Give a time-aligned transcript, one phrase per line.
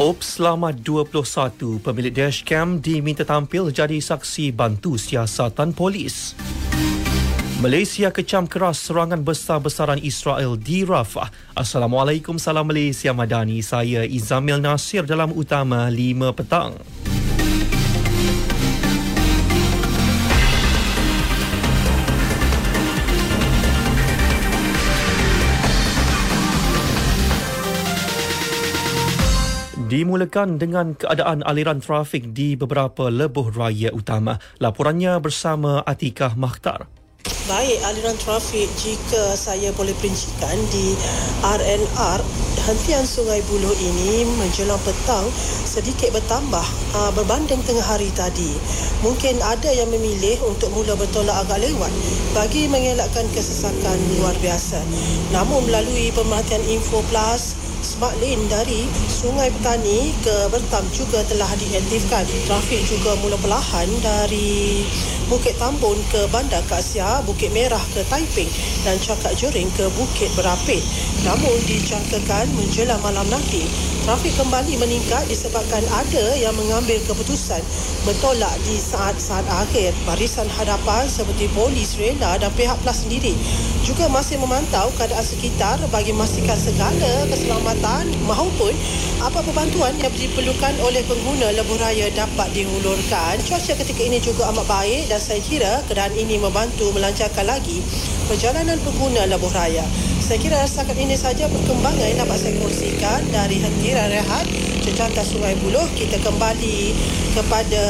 [0.00, 6.32] Ops selama 21 pemilik dashcam diminta tampil jadi saksi bantu siasatan polis.
[7.60, 11.28] Malaysia kecam keras serangan besar-besaran Israel di Rafah.
[11.52, 13.60] Assalamualaikum, salam Malaysia Madani.
[13.60, 16.80] Saya Izamil Nasir dalam utama 5 petang.
[29.90, 34.38] Dimulakan dengan keadaan aliran trafik di beberapa lebuh raya utama.
[34.62, 36.86] Laporannya bersama Atikah Makhtar.
[37.50, 40.94] Baik, aliran trafik jika saya boleh perincikan di
[41.42, 42.22] RNR,
[42.70, 45.26] hentian Sungai Buloh ini menjelang petang
[45.66, 48.54] sedikit bertambah uh, berbanding tengah hari tadi.
[49.02, 51.90] Mungkin ada yang memilih untuk mula bertolak agak lewat
[52.30, 54.78] bagi mengelakkan kesesakan luar biasa.
[55.34, 57.58] Namun melalui pemerhatian Info Plus,
[58.00, 62.24] Smart Lane dari Sungai Petani ke Bertam juga telah diaktifkan.
[62.48, 64.88] Trafik juga mula perlahan dari
[65.30, 68.50] Bukit Tambun ke Bandar Kasia, Bukit Merah ke Taiping
[68.82, 70.82] dan Cakak Jering ke Bukit Berapit.
[71.22, 73.62] Namun dijangkakan menjelang malam nanti,
[74.02, 77.62] trafik kembali meningkat disebabkan ada yang mengambil keputusan
[78.02, 79.94] bertolak di saat-saat akhir.
[80.02, 83.38] Barisan hadapan seperti polis, rela dan pihak PLAS sendiri
[83.86, 88.74] juga masih memantau keadaan sekitar bagi memastikan segala keselamatan maupun
[89.20, 93.40] apa bantuan yang diperlukan oleh pengguna lebuh raya dapat dihulurkan.
[93.44, 97.84] Cuaca ketika ini juga amat baik dan saya kira keadaan ini membantu melancarkan lagi
[98.26, 99.84] perjalanan pengguna lebuh raya.
[100.18, 104.48] Saya kira setakat ini saja perkembangan yang dapat saya kongsikan dari hentiran rehat
[104.80, 105.84] Cecantas Sungai Buloh.
[105.92, 106.96] Kita kembali
[107.36, 107.84] kepada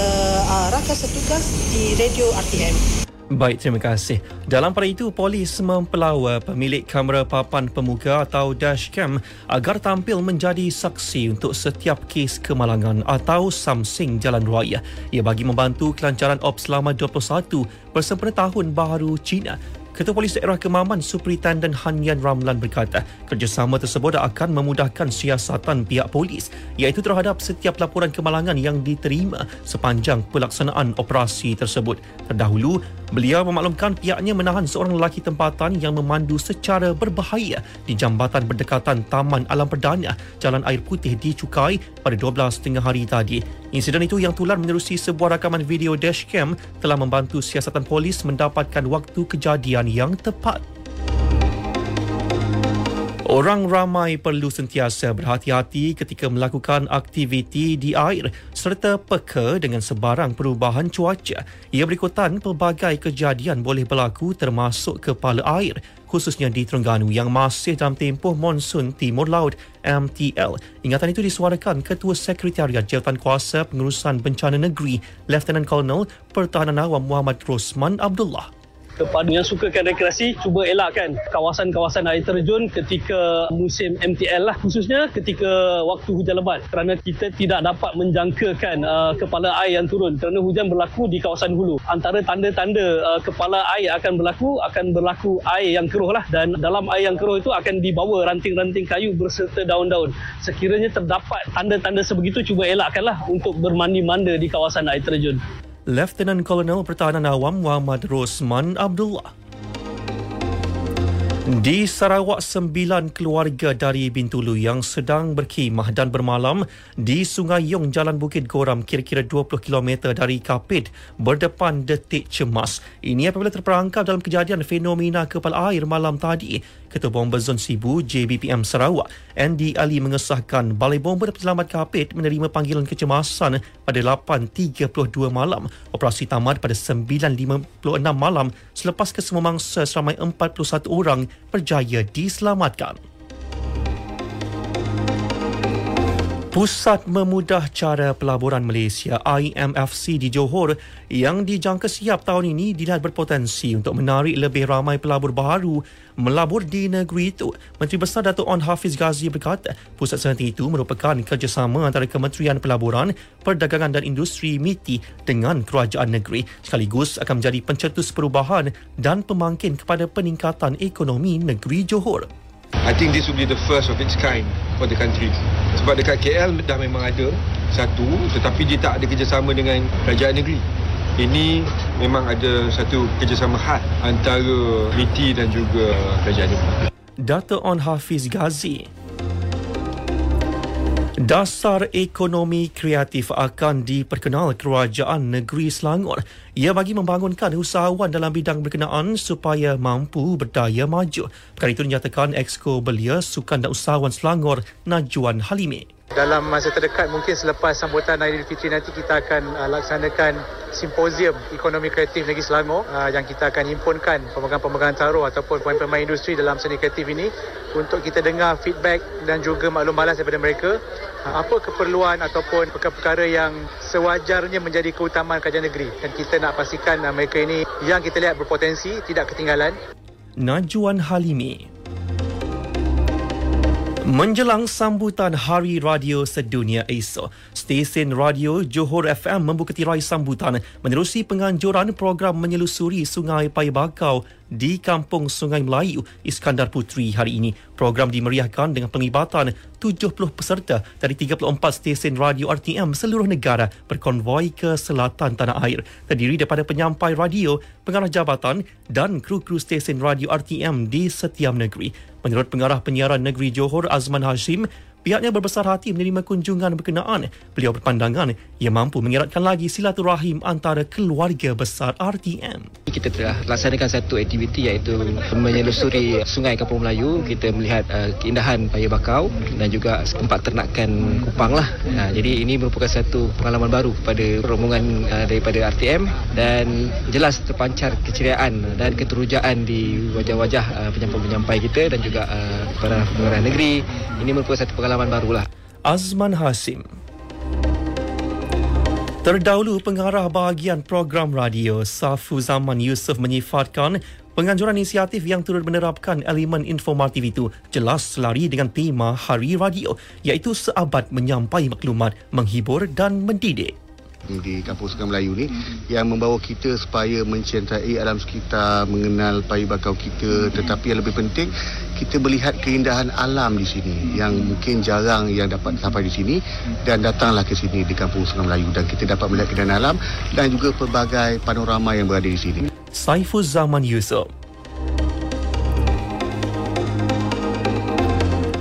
[0.44, 2.99] uh, rakan setugas di Radio RTM.
[3.30, 4.18] Baik, terima kasih.
[4.50, 11.38] Dalam pada itu, polis mempelawa pemilik kamera papan pemuka atau dashcam agar tampil menjadi saksi
[11.38, 14.82] untuk setiap kes kemalangan atau samsing jalan raya.
[15.14, 21.02] Ia bagi membantu kelancaran ops selama 21 bersempena Tahun Baharu Cina Ketua Polis Daerah Kemaman
[21.02, 28.14] Superintendent Hanyan Ramlan berkata, kerjasama tersebut akan memudahkan siasatan pihak polis iaitu terhadap setiap laporan
[28.14, 31.98] kemalangan yang diterima sepanjang pelaksanaan operasi tersebut.
[32.30, 32.78] Terdahulu,
[33.10, 39.50] beliau memaklumkan pihaknya menahan seorang lelaki tempatan yang memandu secara berbahaya di jambatan berdekatan Taman
[39.50, 43.38] Alam Perdana Jalan Air Putih di Cukai pada 12.30 hari tadi.
[43.70, 49.20] Insiden itu yang tular menerusi sebuah rakaman video dashcam telah membantu siasatan polis mendapatkan waktu
[49.30, 50.58] kejadian yang tepat.
[53.30, 60.90] Orang ramai perlu sentiasa berhati-hati ketika melakukan aktiviti di air serta peka dengan sebarang perubahan
[60.90, 61.46] cuaca.
[61.70, 65.78] Ia berikutan pelbagai kejadian boleh berlaku termasuk kepala air
[66.10, 69.54] khususnya di Terengganu yang masih dalam tempoh monsun Timur Laut
[69.86, 70.58] MTL.
[70.82, 74.98] Ingatan itu disuarakan Ketua Sekretariat Jawatan Kuasa Pengurusan Bencana Negeri
[75.30, 76.02] Lieutenant Colonel
[76.34, 78.59] Pertahanan Awam Muhammad Rosman Abdullah
[78.96, 85.82] kepada yang sukakan rekreasi cuba elakkan kawasan-kawasan air terjun ketika musim MTL lah khususnya ketika
[85.84, 86.60] waktu hujan lebat.
[86.68, 90.16] Kerana kita tidak dapat menjangkakan uh, kepala air yang turun.
[90.20, 91.80] Kerana hujan berlaku di kawasan hulu.
[91.88, 96.24] Antara tanda-tanda uh, kepala air akan berlaku akan berlaku air yang keruh lah.
[96.28, 100.12] Dan dalam air yang keruh itu akan dibawa ranting-ranting kayu berserta daun-daun.
[100.44, 105.40] Sekiranya terdapat tanda-tanda sebegitu cuba elakkanlah untuk bermandi-manda di kawasan air terjun
[105.90, 109.34] Lieutenant Colonel Pertahanan Awam Muhammad Rosman Abdullah.
[111.50, 116.62] Di Sarawak, sembilan keluarga dari Bintulu yang sedang berkhemah dan bermalam
[116.94, 122.78] di Sungai Yong, Jalan Bukit Goram, kira-kira 20 km dari Kapit, berdepan detik cemas.
[123.02, 126.62] Ini apabila terperangkap dalam kejadian fenomena kepala air malam tadi.
[126.90, 129.08] Ketua Bomba Zon Sibu, JBPM Sarawak,
[129.38, 134.90] Andy Ali mengesahkan Balai Bomba dan Penyelamat Kapit menerima panggilan kecemasan pada 8.32
[135.30, 135.70] malam.
[135.94, 137.80] Operasi tamat pada 9.56
[138.12, 143.09] malam selepas kesemua mangsa seramai 41 orang berjaya diselamatkan.
[146.50, 150.74] Pusat Memudah Cara Pelaburan Malaysia IMFC di Johor
[151.06, 155.78] yang dijangka siap tahun ini dilihat berpotensi untuk menarik lebih ramai pelabur baru
[156.18, 157.54] melabur di negeri itu.
[157.78, 163.14] Menteri Besar Datuk On Hafiz Ghazi berkata, pusat seperti itu merupakan kerjasama antara Kementerian Pelaburan,
[163.46, 170.10] Perdagangan dan Industri MITI dengan kerajaan negeri sekaligus akan menjadi pencetus perubahan dan pemangkin kepada
[170.10, 172.49] peningkatan ekonomi negeri Johor.
[172.72, 174.46] I think this will be the first of its kind
[174.78, 175.30] for the country.
[175.82, 177.30] Sebab dekat KL dah memang ada
[177.74, 180.58] satu tetapi dia tak ada kerjasama dengan kerajaan negeri.
[181.18, 181.66] Ini
[181.98, 185.92] memang ada satu kerjasama khas antara MITI dan juga
[186.26, 186.70] kerajaan negeri.
[187.20, 187.58] Dr.
[187.60, 188.88] On Hafiz Ghazi
[191.20, 196.24] Dasar ekonomi kreatif akan diperkenal Kerajaan Negeri Selangor.
[196.56, 201.28] Ia bagi membangunkan usahawan dalam bidang berkenaan supaya mampu berdaya maju.
[201.52, 205.99] Perkara itu dinyatakan Exco Belia Sukan dan Usahawan Selangor Najwan Halimi.
[206.10, 210.42] Dalam masa terdekat mungkin selepas sambutan Aidilfitri nanti kita akan uh, laksanakan
[210.74, 216.34] simposium ekonomi kreatif negeri Selangor uh, yang kita akan himpunkan pemegang-pemegang taruh ataupun pemain-pemain industri
[216.34, 217.30] dalam seni kreatif ini
[217.78, 220.82] untuk kita dengar feedback dan juga maklum balas daripada mereka.
[221.22, 225.94] Uh, apa keperluan ataupun perkara-perkara yang sewajarnya menjadi keutamaan kerajaan negeri?
[226.02, 229.70] Dan kita nak pastikan uh, mereka ini yang kita lihat berpotensi tidak ketinggalan.
[230.34, 231.69] Najwan Halimi
[234.10, 241.94] Menjelang sambutan Hari Radio Sedunia esok, stesen radio Johor FM membuka tirai sambutan menerusi penganjuran
[241.94, 247.54] program menyelusuri Sungai Pai Bakau di Kampung Sungai Melayu Iskandar Putri hari ini.
[247.78, 254.76] Program dimeriahkan dengan penglibatan 70 peserta dari 34 stesen radio RTM seluruh negara berkonvoi ke
[254.76, 255.80] selatan tanah air.
[256.04, 257.56] Terdiri daripada penyampai radio,
[257.86, 261.94] pengarah jabatan dan kru-kru stesen radio RTM di setiap negeri.
[262.20, 264.68] Menurut pengarah penyiaran negeri Johor Azman Hashim,
[265.00, 267.32] Pihaknya berbesar hati menerima kunjungan berkenaan.
[267.56, 272.68] Beliau berpandangan ia mampu mengeratkan lagi silaturahim antara keluarga besar RTM.
[272.92, 275.00] Kita telah laksanakan satu aktiviti iaitu
[275.32, 277.24] menyelusuri Sungai Kampung Melayu.
[277.24, 281.64] Kita melihat uh, keindahan Paya Bakau dan juga tempat ternakan kupang lah.
[281.88, 286.04] Uh, jadi ini merupakan satu pengalaman baru kepada rombongan uh, daripada RTM
[286.36, 293.08] dan jelas terpancar keceriaan dan keterujaan di wajah-wajah uh, penyampai-penyampai kita dan juga uh, para
[293.16, 293.80] pengarah negeri.
[294.20, 295.46] Ini merupakan satu pengalaman pengalaman barulah.
[295.86, 296.82] Azman Hasim
[299.22, 304.02] Terdahulu pengarah bahagian program radio Safu Zaman Yusof menyifatkan
[304.34, 309.94] penganjuran inisiatif yang turut menerapkan elemen informatif itu jelas selari dengan tema Hari Radio
[310.26, 313.78] iaitu seabad menyampai maklumat, menghibur dan mendidik
[314.28, 315.46] di Kampung Sungai Melayu ni
[315.88, 321.48] yang membawa kita supaya mencintai alam sekitar, mengenal payung bakau kita tetapi yang lebih penting
[322.00, 326.36] kita melihat keindahan alam di sini yang mungkin jarang yang dapat sampai di sini
[326.88, 329.96] dan datanglah ke sini di Kampung Sungai Melayu dan kita dapat melihat keindahan alam
[330.32, 332.72] dan juga pelbagai panorama yang berada di sini.
[332.88, 334.32] Saiful Zaman Yusof.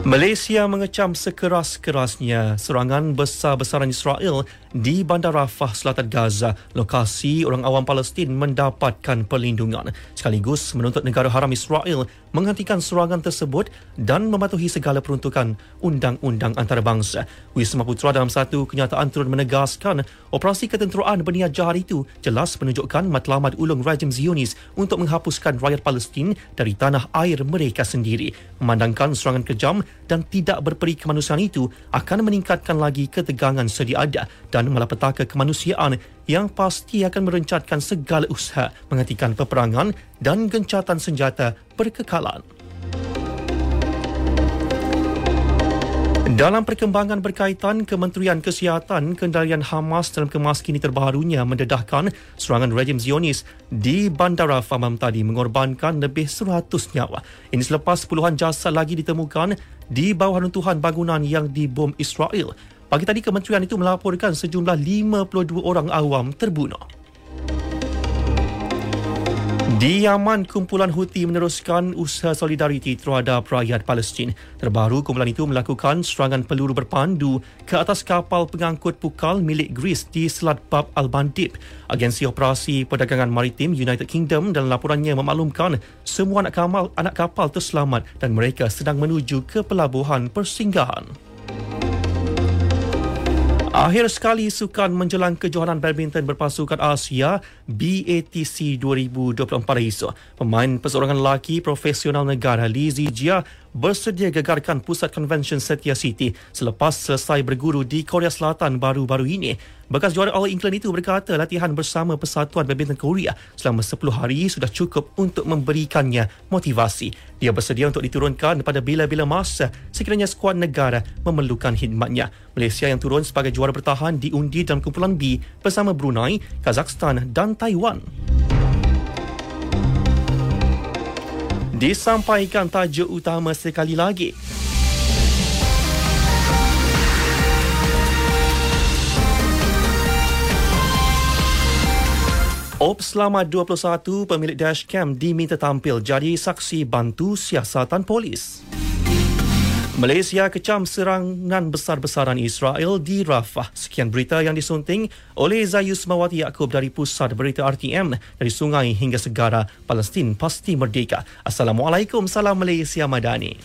[0.10, 8.30] Malaysia mengecam sekeras-kerasnya serangan besar-besaran Israel di Bandar Rafah, Selatan Gaza, lokasi orang awam Palestin
[8.38, 16.54] mendapatkan perlindungan sekaligus menuntut negara haram Israel menghentikan serangan tersebut dan mematuhi segala peruntukan undang-undang
[16.54, 17.26] antarabangsa.
[17.58, 23.58] Wisma Putra dalam satu kenyataan turut menegaskan operasi ketenteraan berniat jahat itu jelas menunjukkan matlamat
[23.58, 28.30] ulung rejim Zionis untuk menghapuskan rakyat Palestin dari tanah air mereka sendiri.
[28.62, 34.59] Memandangkan serangan kejam dan tidak berperi kemanusiaan itu akan meningkatkan lagi ketegangan sedia ada dan
[34.68, 35.96] malapetaka kemanusiaan
[36.28, 42.44] yang pasti akan merencatkan segala usaha menghentikan peperangan dan gencatan senjata berkekalan.
[46.40, 53.44] Dalam perkembangan berkaitan Kementerian Kesihatan, kendalian Hamas dalam kemas kini terbarunya mendedahkan serangan rejim Zionis
[53.68, 57.20] di Bandara Famam tadi mengorbankan lebih 100 nyawa.
[57.52, 59.58] Ini selepas puluhan jasad lagi ditemukan
[59.92, 62.56] di bawah runtuhan bangunan yang dibom Israel.
[62.90, 66.82] Pagi tadi kementerian itu melaporkan sejumlah 52 orang awam terbunuh.
[69.78, 74.34] Di Yaman, kumpulan Houthi meneruskan usaha solidariti terhadap rakyat Palestin.
[74.58, 80.26] Terbaru, kumpulan itu melakukan serangan peluru berpandu ke atas kapal pengangkut pukal milik Greece di
[80.26, 81.56] Selat Bab Al-Bandib.
[81.94, 88.04] Agensi Operasi Perdagangan Maritim United Kingdom dalam laporannya memaklumkan semua anak kapal, anak kapal terselamat
[88.18, 91.30] dan mereka sedang menuju ke pelabuhan persinggahan.
[93.80, 99.56] Akhir sekali sukan menjelang kejohanan badminton berpasukan Asia BATC 2024
[99.88, 100.12] esok.
[100.36, 103.40] Pemain perseorangan lelaki profesional negara Li Zijia
[103.74, 109.54] bersedia gegarkan pusat convention Setia City selepas selesai berguru di Korea Selatan baru-baru ini.
[109.90, 114.70] Bekas juara All England itu berkata latihan bersama Persatuan Badminton Korea selama 10 hari sudah
[114.70, 117.10] cukup untuk memberikannya motivasi.
[117.42, 122.30] Dia bersedia untuk diturunkan pada bila-bila masa sekiranya skuad negara memerlukan khidmatnya.
[122.54, 128.39] Malaysia yang turun sebagai juara bertahan diundi dalam kumpulan B bersama Brunei, Kazakhstan dan Taiwan.
[131.80, 134.36] Disampaikan tajuk utama sekali lagi.
[142.84, 148.60] Op selama 21 pemilik dashcam diminta tampil jadi saksi bantu siasatan polis.
[150.00, 153.68] Malaysia kecam serangan besar-besaran Israel di Rafah.
[153.76, 159.20] Sekian berita yang disunting oleh Zayus Mawati Yaakob dari Pusat Berita RTM dari Sungai hingga
[159.20, 161.28] Segara, Palestin pasti merdeka.
[161.44, 163.60] Assalamualaikum, salam Malaysia Madani.